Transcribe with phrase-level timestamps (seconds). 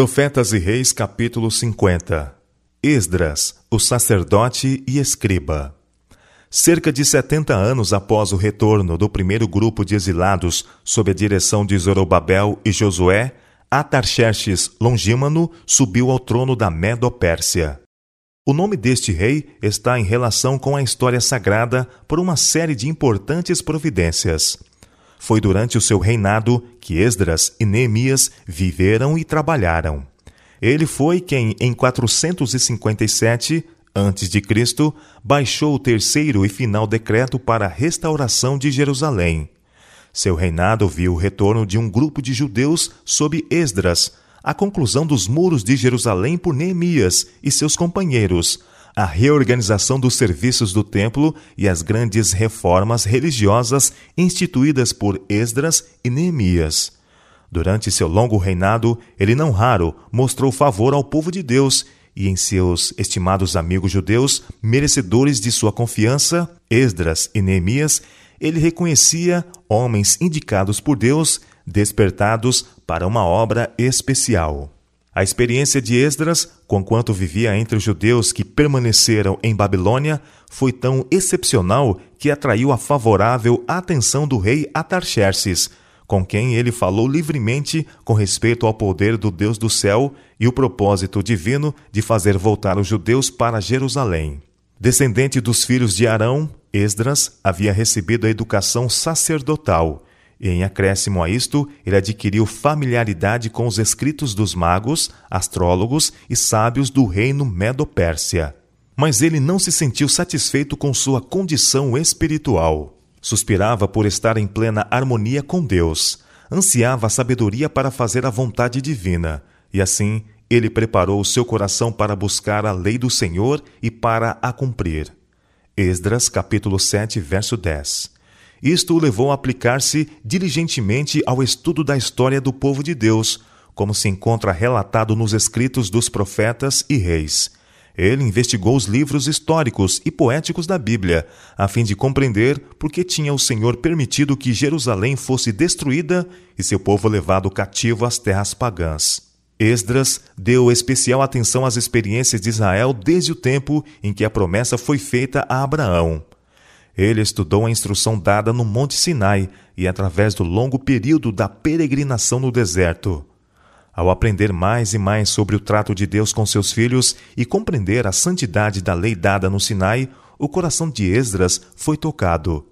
[0.00, 2.34] Profetas e Reis, capítulo 50
[2.82, 5.76] Esdras, o sacerdote e escriba.
[6.48, 11.66] Cerca de 70 anos após o retorno do primeiro grupo de exilados sob a direção
[11.66, 13.34] de Zorobabel e Josué,
[13.70, 17.78] Atarxerxes Longímano subiu ao trono da Medo-Pérsia.
[18.48, 22.88] O nome deste rei está em relação com a história sagrada por uma série de
[22.88, 24.56] importantes providências.
[25.22, 30.02] Foi durante o seu reinado que Esdras e Neemias viveram e trabalharam.
[30.62, 33.62] Ele foi quem, em 457
[33.94, 34.92] a.C.,
[35.22, 39.50] baixou o terceiro e final decreto para a restauração de Jerusalém.
[40.10, 45.28] Seu reinado viu o retorno de um grupo de judeus sob Esdras, a conclusão dos
[45.28, 48.60] muros de Jerusalém por Neemias e seus companheiros,
[48.94, 56.10] a reorganização dos serviços do templo e as grandes reformas religiosas instituídas por Esdras e
[56.10, 56.92] Neemias.
[57.50, 62.36] Durante seu longo reinado, ele não raro mostrou favor ao povo de Deus e em
[62.36, 68.02] seus estimados amigos judeus, merecedores de sua confiança, Esdras e Neemias,
[68.40, 74.79] ele reconhecia homens indicados por Deus, despertados para uma obra especial.
[75.12, 81.04] A experiência de Esdras, conquanto vivia entre os judeus que permaneceram em Babilônia, foi tão
[81.10, 85.68] excepcional que atraiu a favorável atenção do rei Atarxerxes,
[86.06, 90.52] com quem ele falou livremente com respeito ao poder do Deus do céu e o
[90.52, 94.40] propósito divino de fazer voltar os judeus para Jerusalém.
[94.78, 100.04] Descendente dos filhos de Arão, Esdras havia recebido a educação sacerdotal
[100.48, 106.88] em acréscimo a isto, ele adquiriu familiaridade com os escritos dos magos, astrólogos e sábios
[106.88, 108.54] do reino Medo-Pérsia.
[108.96, 112.98] Mas ele não se sentiu satisfeito com sua condição espiritual.
[113.20, 118.80] Suspirava por estar em plena harmonia com Deus, ansiava a sabedoria para fazer a vontade
[118.80, 123.90] divina, e assim ele preparou o seu coração para buscar a lei do Senhor e
[123.90, 125.12] para a cumprir.
[125.76, 128.19] Esdras capítulo 7, verso 10.
[128.62, 133.40] Isto o levou a aplicar-se diligentemente ao estudo da história do povo de Deus,
[133.74, 137.50] como se encontra relatado nos escritos dos profetas e reis.
[137.96, 141.26] Ele investigou os livros históricos e poéticos da Bíblia,
[141.56, 146.62] a fim de compreender por que tinha o Senhor permitido que Jerusalém fosse destruída e
[146.62, 149.22] seu povo levado cativo às terras pagãs.
[149.58, 154.78] Esdras deu especial atenção às experiências de Israel desde o tempo em que a promessa
[154.78, 156.22] foi feita a Abraão.
[157.00, 162.38] Ele estudou a instrução dada no Monte Sinai e através do longo período da peregrinação
[162.38, 163.24] no deserto.
[163.90, 168.06] Ao aprender mais e mais sobre o trato de Deus com seus filhos e compreender
[168.06, 172.66] a santidade da lei dada no Sinai, o coração de Esdras foi tocado.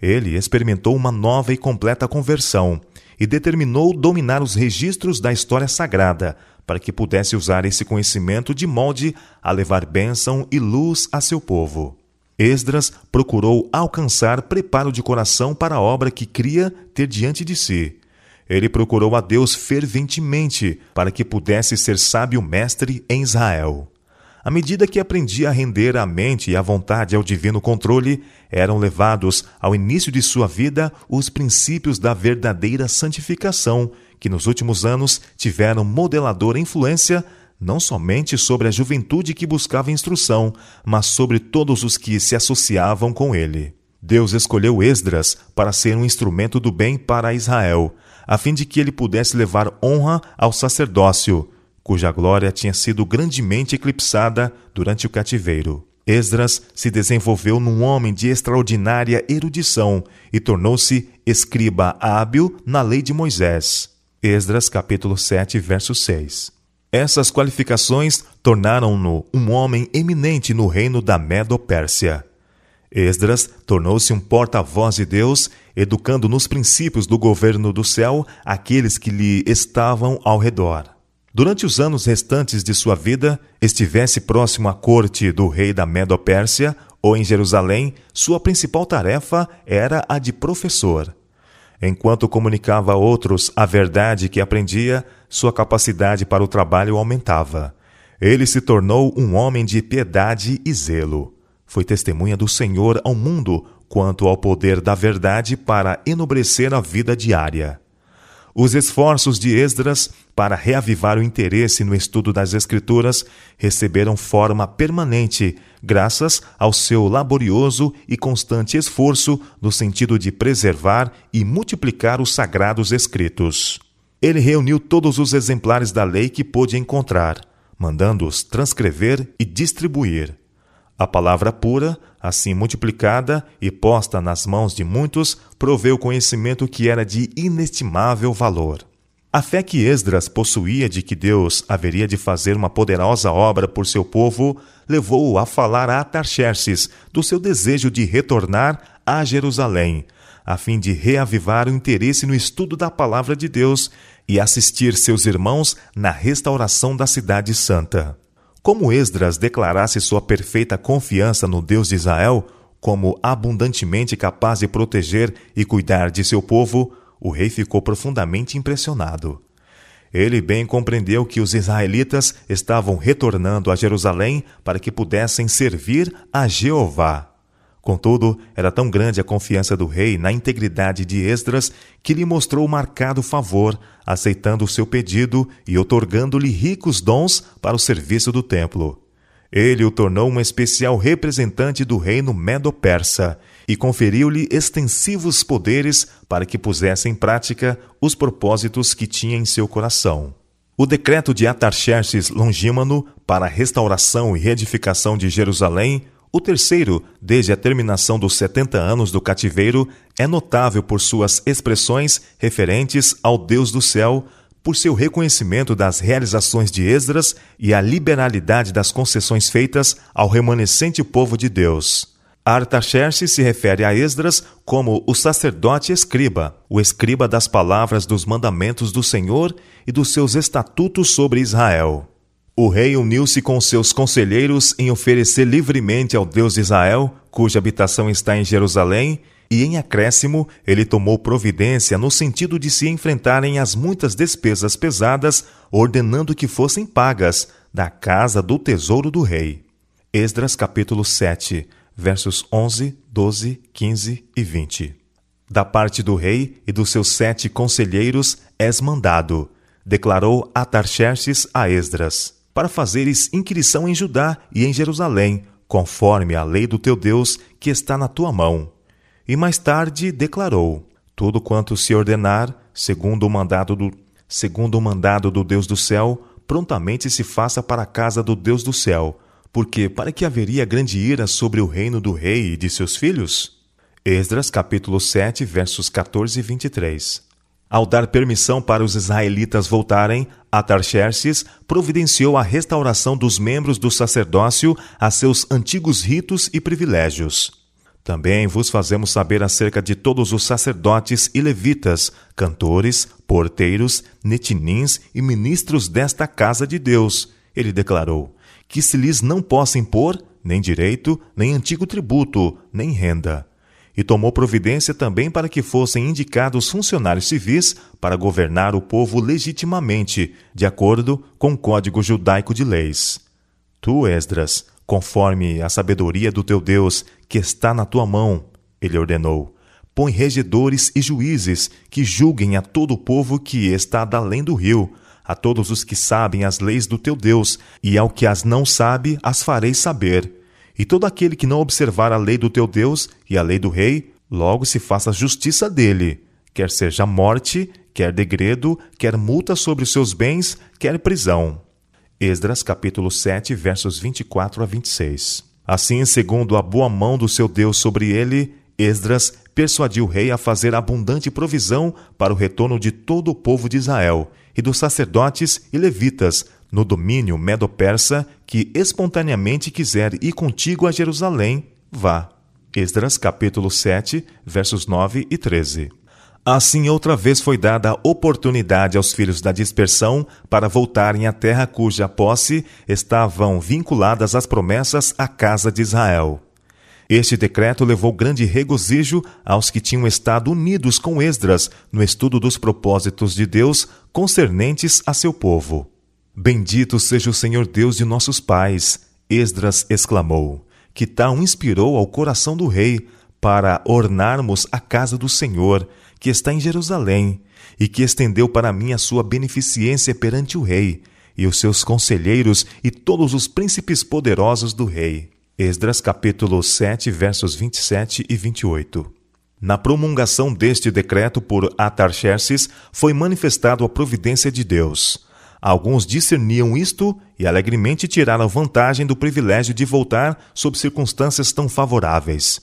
[0.00, 2.80] Ele experimentou uma nova e completa conversão
[3.18, 8.64] e determinou dominar os registros da história sagrada para que pudesse usar esse conhecimento de
[8.64, 9.12] molde
[9.42, 12.00] a levar bênção e luz a seu povo.
[12.42, 17.96] Esdras procurou alcançar preparo de coração para a obra que cria ter diante de si.
[18.48, 23.88] Ele procurou a Deus ferventemente para que pudesse ser sábio mestre em Israel.
[24.44, 28.76] À medida que aprendia a render a mente e a vontade ao divino controle, eram
[28.76, 35.20] levados ao início de sua vida os princípios da verdadeira santificação, que nos últimos anos
[35.36, 37.24] tiveram modeladora influência
[37.62, 40.52] não somente sobre a juventude que buscava instrução,
[40.84, 43.74] mas sobre todos os que se associavam com ele.
[44.02, 47.94] Deus escolheu Esdras para ser um instrumento do bem para Israel,
[48.26, 51.48] a fim de que ele pudesse levar honra ao sacerdócio,
[51.84, 55.86] cuja glória tinha sido grandemente eclipsada durante o cativeiro.
[56.04, 60.02] Esdras se desenvolveu num homem de extraordinária erudição
[60.32, 63.90] e tornou-se escriba hábil na lei de Moisés.
[64.20, 66.61] Esdras capítulo 7, verso 6.
[66.94, 72.22] Essas qualificações tornaram-no um homem eminente no reino da Medo-Pérsia.
[72.90, 79.08] Esdras tornou-se um porta-voz de Deus, educando nos princípios do governo do céu aqueles que
[79.08, 80.84] lhe estavam ao redor.
[81.32, 86.76] Durante os anos restantes de sua vida, estivesse próximo à corte do rei da Medo-Pérsia
[87.00, 91.16] ou em Jerusalém, sua principal tarefa era a de professor.
[91.84, 97.74] Enquanto comunicava a outros a verdade que aprendia, sua capacidade para o trabalho aumentava.
[98.20, 101.34] Ele se tornou um homem de piedade e zelo.
[101.66, 107.16] Foi testemunha do Senhor ao mundo quanto ao poder da verdade para enobrecer a vida
[107.16, 107.81] diária.
[108.54, 113.24] Os esforços de Esdras para reavivar o interesse no estudo das Escrituras
[113.56, 121.44] receberam forma permanente, graças ao seu laborioso e constante esforço no sentido de preservar e
[121.44, 123.80] multiplicar os sagrados escritos.
[124.22, 127.40] ele reuniu todos os exemplares da lei que pôde encontrar,
[127.76, 130.38] mandando-os transcrever e distribuir.
[130.96, 137.04] A palavra pura, assim multiplicada e posta nas mãos de muitos, proveu conhecimento que era
[137.04, 138.86] de inestimável valor.
[139.32, 143.86] A fé que Esdras possuía de que Deus haveria de fazer uma poderosa obra por
[143.86, 150.04] seu povo levou-o a falar a Atarxerxes do seu desejo de retornar a Jerusalém,
[150.44, 153.90] a fim de reavivar o interesse no estudo da palavra de Deus
[154.28, 158.21] e assistir seus irmãos na restauração da cidade santa.
[158.62, 162.46] Como Esdras declarasse sua perfeita confiança no Deus de Israel,
[162.80, 169.42] como abundantemente capaz de proteger e cuidar de seu povo, o rei ficou profundamente impressionado.
[170.14, 176.46] Ele bem compreendeu que os israelitas estavam retornando a Jerusalém para que pudessem servir a
[176.46, 177.31] Jeová.
[177.82, 182.66] Contudo, era tão grande a confiança do rei na integridade de Esdras que lhe mostrou
[182.68, 183.76] marcado favor,
[184.06, 189.02] aceitando o seu pedido e otorgando-lhe ricos dons para o serviço do templo.
[189.50, 193.36] Ele o tornou um especial representante do reino medo-persa
[193.66, 199.66] e conferiu-lhe extensivos poderes para que pusesse em prática os propósitos que tinha em seu
[199.66, 200.32] coração.
[200.76, 206.02] O decreto de Atarxerxes Longímano para a restauração e reedificação de Jerusalém,
[206.32, 209.86] o terceiro desde a terminação dos setenta anos do cativeiro,
[210.18, 214.24] é notável por suas expressões referentes ao Deus do céu,
[214.62, 221.04] por seu reconhecimento das realizações de Esdras e a liberalidade das concessões feitas ao remanescente
[221.04, 222.12] povo de Deus.
[222.44, 228.90] Artaxerxes se refere a Esdras como o sacerdote escriba, o escriba das palavras dos mandamentos
[228.90, 229.54] do Senhor
[229.86, 232.11] e dos seus estatutos sobre Israel.
[232.54, 238.10] O rei uniu-se com seus conselheiros em oferecer livremente ao Deus de Israel, cuja habitação
[238.10, 239.20] está em Jerusalém,
[239.50, 245.44] e em acréscimo ele tomou providência no sentido de se enfrentarem as muitas despesas pesadas,
[245.70, 249.64] ordenando que fossem pagas da casa do tesouro do rei.
[250.12, 251.66] Esdras capítulo 7
[251.96, 254.94] versos 11, 12, 15 e 20.
[255.50, 259.50] Da parte do rei e dos seus sete conselheiros és mandado,
[259.84, 266.66] declarou Atarxerxes a Esdras, para fazeres inquirição em Judá e em Jerusalém, conforme a lei
[266.66, 268.72] do teu Deus que está na tua mão.
[269.26, 273.90] E mais tarde declarou: Tudo quanto se ordenar, segundo o mandado do,
[274.28, 278.62] segundo o mandado do Deus do céu, prontamente se faça para a casa do Deus
[278.62, 279.18] do céu,
[279.52, 283.62] porque para que haveria grande ira sobre o reino do rei e de seus filhos?
[284.04, 287.31] Esdras capítulo 7, versos 14 e 23.
[287.72, 294.76] Ao dar permissão para os israelitas voltarem, Atarxerxes providenciou a restauração dos membros do sacerdócio
[295.00, 297.50] a seus antigos ritos e privilégios.
[298.04, 305.22] Também vos fazemos saber acerca de todos os sacerdotes e levitas, cantores, porteiros, netinins e
[305.22, 307.32] ministros desta casa de Deus.
[307.56, 308.36] Ele declarou:
[308.68, 313.46] que se lhes não possa impor nem direito, nem antigo tributo, nem renda.
[313.96, 320.34] E tomou providência também para que fossem indicados funcionários civis para governar o povo legitimamente,
[320.54, 323.20] de acordo com o código judaico de leis.
[323.80, 328.44] Tu, Esdras, conforme a sabedoria do teu Deus, que está na tua mão,
[328.80, 329.54] ele ordenou,
[329.94, 334.92] põe regedores e juízes que julguem a todo o povo que está além do rio,
[335.24, 338.64] a todos os que sabem as leis do teu Deus, e ao que as não
[338.64, 340.41] sabe, as farei saber.
[340.78, 343.68] E todo aquele que não observar a lei do teu Deus e a lei do
[343.68, 346.24] rei, logo se faça justiça dele,
[346.54, 351.60] quer seja morte, quer degredo, quer multa sobre os seus bens, quer prisão.
[352.18, 355.44] Esdras capítulo 7, versos 24 a 26.
[355.66, 360.38] Assim, segundo a boa mão do seu Deus sobre ele, Esdras persuadiu o rei a
[360.38, 365.62] fazer abundante provisão para o retorno de todo o povo de Israel e dos sacerdotes
[365.72, 372.30] e levitas no domínio medo-persa que espontaneamente quiser ir contigo a Jerusalém, vá.
[372.74, 375.90] Esdras capítulo 7, versos 9 e 13.
[376.44, 381.66] Assim, outra vez foi dada a oportunidade aos filhos da dispersão para voltarem à terra
[381.66, 386.40] cuja posse estavam vinculadas as promessas à casa de Israel.
[387.08, 392.56] Este decreto levou grande regozijo aos que tinham estado unidos com Esdras no estudo dos
[392.56, 395.91] propósitos de Deus concernentes a seu povo.
[396.34, 402.56] Bendito seja o Senhor Deus de nossos pais, Esdras exclamou, que tal inspirou ao coração
[402.56, 403.06] do rei
[403.38, 405.86] para ornarmos a casa do Senhor,
[406.18, 407.42] que está em Jerusalém,
[407.78, 411.02] e que estendeu para mim a sua beneficência perante o rei,
[411.36, 415.30] e os seus conselheiros e todos os príncipes poderosos do rei.
[415.58, 419.12] Esdras capítulo 7, versos 27 e 28.
[419.60, 425.30] Na promulgação deste decreto por Atarxerxes, foi manifestado a providência de Deus.
[425.62, 432.60] Alguns discerniam isto e alegremente tiraram vantagem do privilégio de voltar sob circunstâncias tão favoráveis.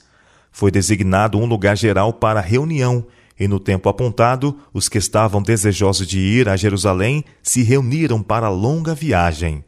[0.51, 3.07] Foi designado um lugar geral para reunião,
[3.39, 8.47] e no tempo apontado, os que estavam desejosos de ir a Jerusalém se reuniram para
[8.47, 9.63] a longa viagem.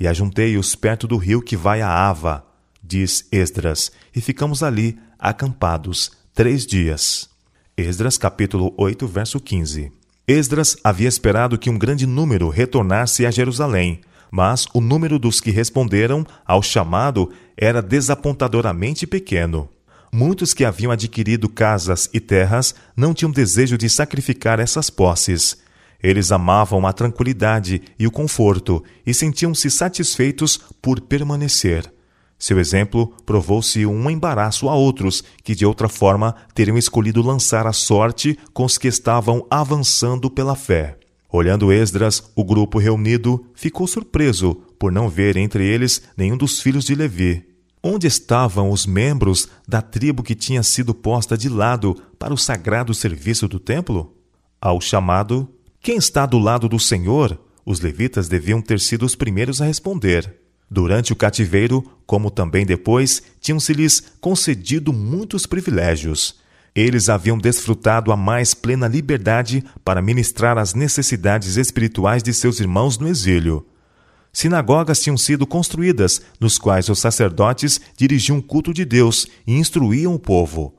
[0.00, 2.42] E ajuntei-os perto do rio que vai a Ava,
[2.82, 7.28] diz Esdras, e ficamos ali, acampados, três dias.
[7.76, 9.92] Esdras capítulo 8, verso 15.
[10.28, 15.52] Esdras havia esperado que um grande número retornasse a Jerusalém, mas o número dos que
[15.52, 19.68] responderam ao chamado era desapontadoramente pequeno.
[20.12, 25.58] Muitos que haviam adquirido casas e terras não tinham desejo de sacrificar essas posses.
[26.02, 31.95] Eles amavam a tranquilidade e o conforto e sentiam-se satisfeitos por permanecer.
[32.38, 37.72] Seu exemplo provou-se um embaraço a outros que, de outra forma, teriam escolhido lançar a
[37.72, 40.98] sorte com os que estavam avançando pela fé.
[41.32, 46.84] Olhando Esdras, o grupo reunido ficou surpreso por não ver entre eles nenhum dos filhos
[46.84, 47.44] de Levi.
[47.82, 52.92] Onde estavam os membros da tribo que tinha sido posta de lado para o sagrado
[52.92, 54.14] serviço do templo?
[54.60, 55.48] Ao chamado,
[55.80, 57.38] quem está do lado do Senhor?
[57.64, 60.45] Os levitas deviam ter sido os primeiros a responder.
[60.70, 66.36] Durante o cativeiro, como também depois, tinham-se-lhes concedido muitos privilégios.
[66.74, 72.98] Eles haviam desfrutado a mais plena liberdade para ministrar as necessidades espirituais de seus irmãos
[72.98, 73.66] no exílio.
[74.32, 80.14] Sinagogas tinham sido construídas, nos quais os sacerdotes dirigiam o culto de Deus e instruíam
[80.14, 80.74] o povo.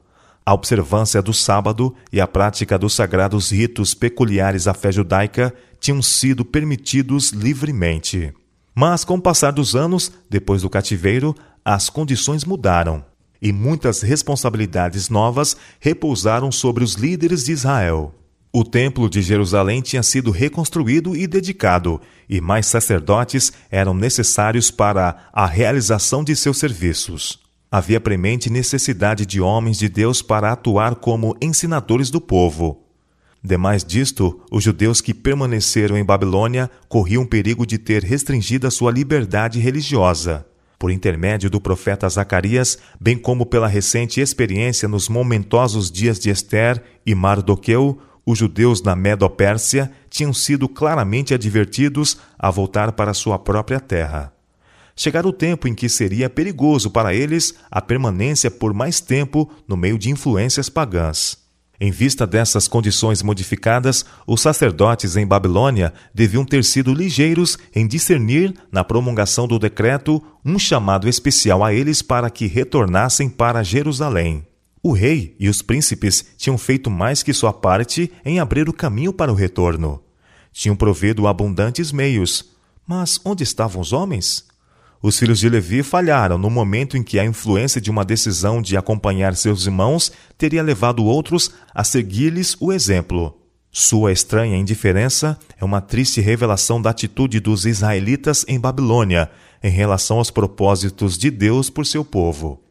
[0.46, 6.02] A observância do sábado e a prática dos sagrados ritos peculiares à fé judaica tinham
[6.02, 8.32] sido permitidos livremente.
[8.80, 11.34] Mas, com o passar dos anos, depois do cativeiro,
[11.66, 13.04] as condições mudaram
[13.42, 18.14] e muitas responsabilidades novas repousaram sobre os líderes de Israel.
[18.54, 25.28] O Templo de Jerusalém tinha sido reconstruído e dedicado, e mais sacerdotes eram necessários para
[25.34, 27.40] a realização de seus serviços.
[27.72, 32.87] Havia premente necessidade de homens de Deus para atuar como ensinadores do povo.
[33.48, 39.58] Demais disto, os judeus que permaneceram em Babilônia corriam perigo de ter restringida sua liberdade
[39.58, 40.46] religiosa.
[40.78, 46.84] Por intermédio do profeta Zacarias, bem como pela recente experiência nos momentosos dias de Esther
[47.06, 53.80] e Mardoqueu, os judeus na Medo-Pérsia tinham sido claramente advertidos a voltar para sua própria
[53.80, 54.34] terra.
[54.94, 59.78] Chegara o tempo em que seria perigoso para eles a permanência por mais tempo no
[59.78, 61.47] meio de influências pagãs.
[61.80, 68.54] Em vista dessas condições modificadas, os sacerdotes em Babilônia deviam ter sido ligeiros em discernir,
[68.72, 74.46] na promulgação do decreto, um chamado especial a eles para que retornassem para Jerusalém.
[74.82, 79.14] O rei e os príncipes tinham feito mais que sua parte em abrir o caminho
[79.14, 80.02] para o retorno.
[80.52, 82.46] Tinham provido abundantes meios.
[82.88, 84.46] Mas onde estavam os homens?
[85.02, 88.76] Os filhos de Levi falharam no momento em que a influência de uma decisão de
[88.76, 93.38] acompanhar seus irmãos teria levado outros a seguir-lhes o exemplo.
[93.72, 99.30] Sua estranha indiferença é uma triste revelação da atitude dos israelitas em Babilônia
[99.64, 102.64] em relação aos propósitos de Deus por seu povo.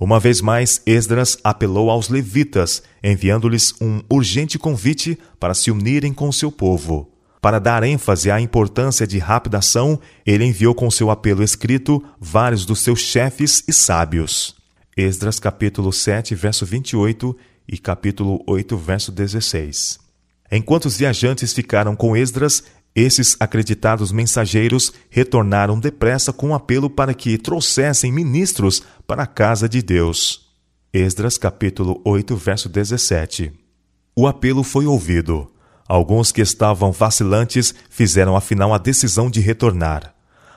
[0.00, 6.32] Uma vez mais, Esdras apelou aos levitas, enviando-lhes um urgente convite para se unirem com
[6.32, 7.13] seu povo.
[7.44, 12.64] Para dar ênfase à importância de rápida ação, ele enviou com seu apelo escrito vários
[12.64, 14.56] dos seus chefes e sábios.
[14.96, 17.36] Esdras capítulo 7, verso 28
[17.68, 19.98] e capítulo 8, verso 16.
[20.50, 27.12] Enquanto os viajantes ficaram com Esdras, esses acreditados mensageiros retornaram depressa com um apelo para
[27.12, 30.48] que trouxessem ministros para a casa de Deus.
[30.94, 33.52] Esdras capítulo 8, verso 17.
[34.16, 35.50] O apelo foi ouvido.
[35.86, 40.14] Alguns que estavam vacilantes fizeram afinal a decisão de retornar.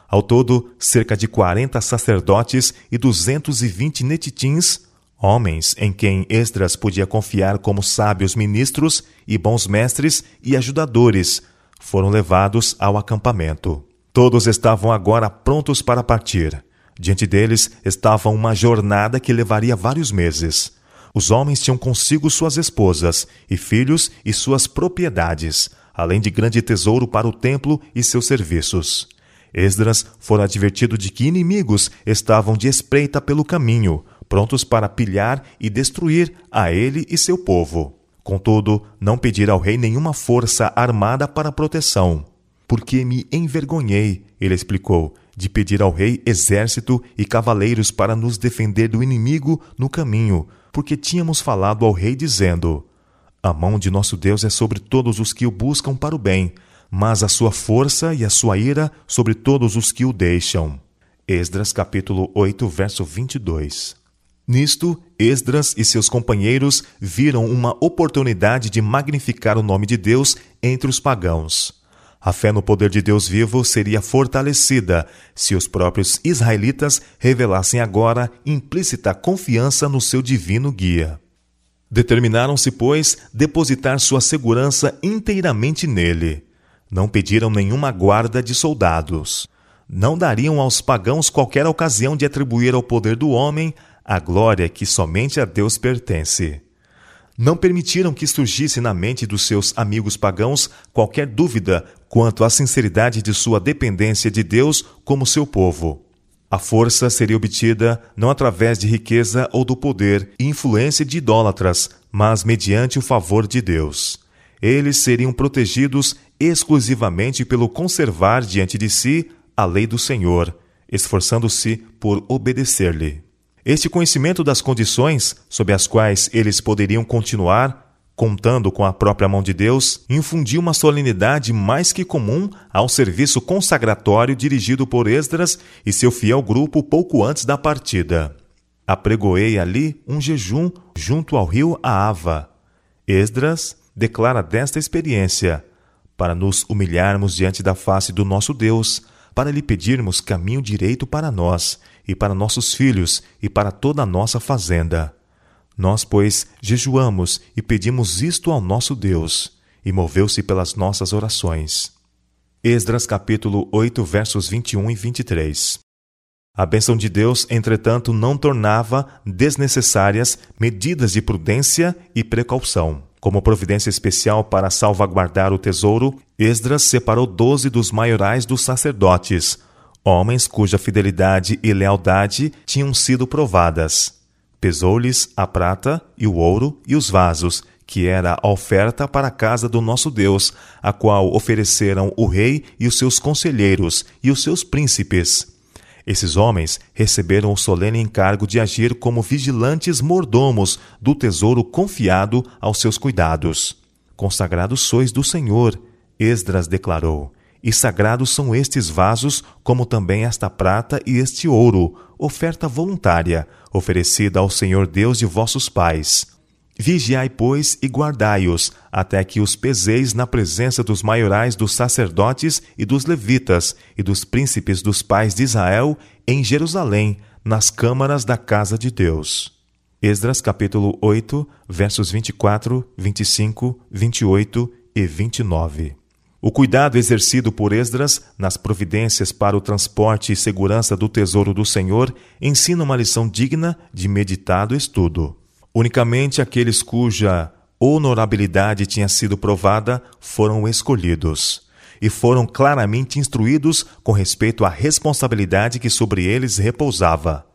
[0.08, 4.80] Ao todo, cerca de 40 sacerdotes e 220 netitins,
[5.18, 11.42] homens em quem Esdras podia confiar como sábios ministros e bons mestres e ajudadores,
[11.80, 13.84] foram levados ao acampamento.
[14.14, 16.64] Todos estavam agora prontos para partir.
[17.00, 20.77] Diante deles estava uma jornada que levaria vários meses.
[21.14, 27.08] Os homens tinham consigo suas esposas, e filhos e suas propriedades, além de grande tesouro
[27.08, 29.08] para o templo e seus serviços.
[29.54, 35.70] Esdras fora advertido de que inimigos estavam de espreita pelo caminho, prontos para pilhar e
[35.70, 37.96] destruir a ele e seu povo.
[38.24, 42.26] Contudo, não pedir ao rei nenhuma força armada para proteção.
[42.68, 48.90] Porque me envergonhei, ele explicou, de pedir ao rei exército e cavaleiros para nos defender
[48.90, 52.86] do inimigo no caminho, porque tínhamos falado ao rei dizendo:
[53.42, 56.54] A mão de nosso Deus é sobre todos os que o buscam para o bem,
[56.90, 60.80] mas a sua força e a sua ira sobre todos os que o deixam.
[61.28, 63.96] Esdras capítulo 8, verso 22.
[64.48, 70.90] Nisto, Esdras e seus companheiros viram uma oportunidade de magnificar o nome de Deus entre
[70.90, 71.74] os pagãos.
[72.28, 78.30] A fé no poder de Deus vivo seria fortalecida se os próprios israelitas revelassem agora
[78.46, 81.22] implícita confiança no seu divino guia.
[81.90, 86.44] Determinaram-se, pois, depositar sua segurança inteiramente nele.
[86.92, 89.48] Não pediram nenhuma guarda de soldados.
[89.88, 94.86] Não dariam aos pagãos qualquer ocasião de atribuir ao poder do homem a glória que
[94.86, 96.62] somente a Deus pertence.
[97.38, 103.22] Não permitiram que surgisse na mente dos seus amigos pagãos qualquer dúvida quanto à sinceridade
[103.22, 106.06] de sua dependência de Deus como seu povo.
[106.50, 111.90] A força seria obtida não através de riqueza ou do poder e influência de idólatras,
[112.12, 114.20] mas mediante o favor de Deus.
[114.62, 120.56] Eles seriam protegidos exclusivamente pelo conservar diante de si a lei do Senhor,
[120.90, 123.22] esforçando-se por obedecer-lhe.
[123.66, 127.87] Este conhecimento das condições sob as quais eles poderiam continuar,
[128.18, 133.40] contando com a própria mão de Deus, infundiu uma solenidade mais que comum ao serviço
[133.40, 138.36] consagratório dirigido por Esdras e seu fiel grupo pouco antes da partida.
[138.88, 142.50] Apregoei ali um jejum junto ao rio Aava.
[143.08, 145.64] Esdras declara desta experiência,
[146.18, 149.04] para nos humilharmos diante da face do nosso Deus,
[149.36, 154.08] para lhe pedirmos caminho direito para nós e para nossos filhos e para toda a
[154.08, 155.17] nossa fazenda.
[155.78, 161.94] Nós, pois, jejuamos e pedimos isto ao nosso Deus, e moveu-se pelas nossas orações.
[162.64, 165.80] Esdras capítulo 8, versos 21 e 23.
[166.56, 173.04] A bênção de Deus, entretanto, não tornava desnecessárias medidas de prudência e precaução.
[173.20, 179.60] Como providência especial para salvaguardar o tesouro, Esdras separou doze dos maiorais dos sacerdotes,
[180.04, 184.18] homens cuja fidelidade e lealdade tinham sido provadas.
[184.60, 189.32] Pesou-lhes a prata e o ouro e os vasos, que era a oferta para a
[189.32, 194.44] casa do nosso Deus, a qual ofereceram o rei e os seus conselheiros e os
[194.44, 195.56] seus príncipes.
[196.06, 202.80] Esses homens receberam o solene encargo de agir como vigilantes mordomos do tesouro confiado aos
[202.80, 203.78] seus cuidados.
[204.16, 205.80] Consagrados sois do Senhor,
[206.18, 207.32] Esdras declarou,
[207.64, 214.40] e sagrados são estes vasos, como também esta prata e este ouro, oferta voluntária, oferecida
[214.40, 216.28] ao Senhor Deus de vossos pais.
[216.80, 222.86] Vigiai, pois, e guardai-os, até que os peseis na presença dos maiorais dos sacerdotes e
[222.86, 228.78] dos levitas e dos príncipes dos pais de Israel em Jerusalém, nas câmaras da casa
[228.78, 229.58] de Deus.
[230.00, 236.07] Esdras capítulo 8, versos 24, 25, 28 e 29.
[236.40, 241.66] O cuidado exercido por Esdras nas providências para o transporte e segurança do tesouro do
[241.66, 245.36] Senhor ensina uma lição digna de meditado estudo.
[245.74, 251.66] Unicamente aqueles cuja honorabilidade tinha sido provada foram escolhidos
[252.00, 257.48] e foram claramente instruídos com respeito à responsabilidade que sobre eles repousava.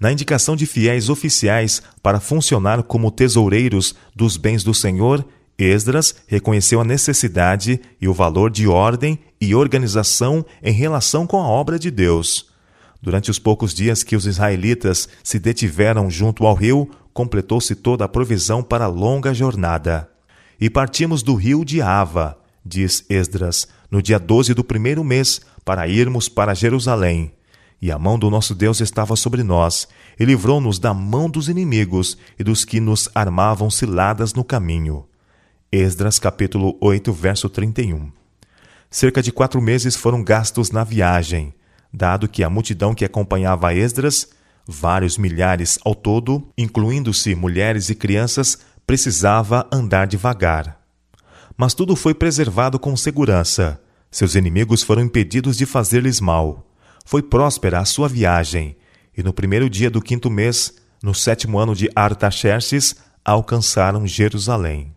[0.00, 5.24] Na indicação de fiéis oficiais para funcionar como tesoureiros dos bens do Senhor,
[5.58, 11.46] Esdras reconheceu a necessidade e o valor de ordem e organização em relação com a
[11.46, 12.50] obra de Deus.
[13.00, 18.08] Durante os poucos dias que os israelitas se detiveram junto ao rio, completou-se toda a
[18.08, 20.08] provisão para a longa jornada.
[20.60, 25.88] E partimos do rio de Ava, diz Esdras, no dia 12 do primeiro mês, para
[25.88, 27.32] irmos para Jerusalém.
[27.80, 29.88] E a mão do nosso Deus estava sobre nós,
[30.18, 35.04] e livrou-nos da mão dos inimigos e dos que nos armavam ciladas no caminho.
[35.74, 38.12] Esdras capítulo 8, verso 31.
[38.90, 41.54] Cerca de quatro meses foram gastos na viagem,
[41.90, 44.28] dado que a multidão que acompanhava Esdras,
[44.68, 50.78] vários milhares ao todo, incluindo-se mulheres e crianças, precisava andar devagar.
[51.56, 53.80] Mas tudo foi preservado com segurança.
[54.10, 56.70] Seus inimigos foram impedidos de fazer-lhes mal.
[57.02, 58.76] Foi próspera a sua viagem,
[59.16, 64.92] e no primeiro dia do quinto mês, no sétimo ano de Artaxerxes, alcançaram Jerusalém.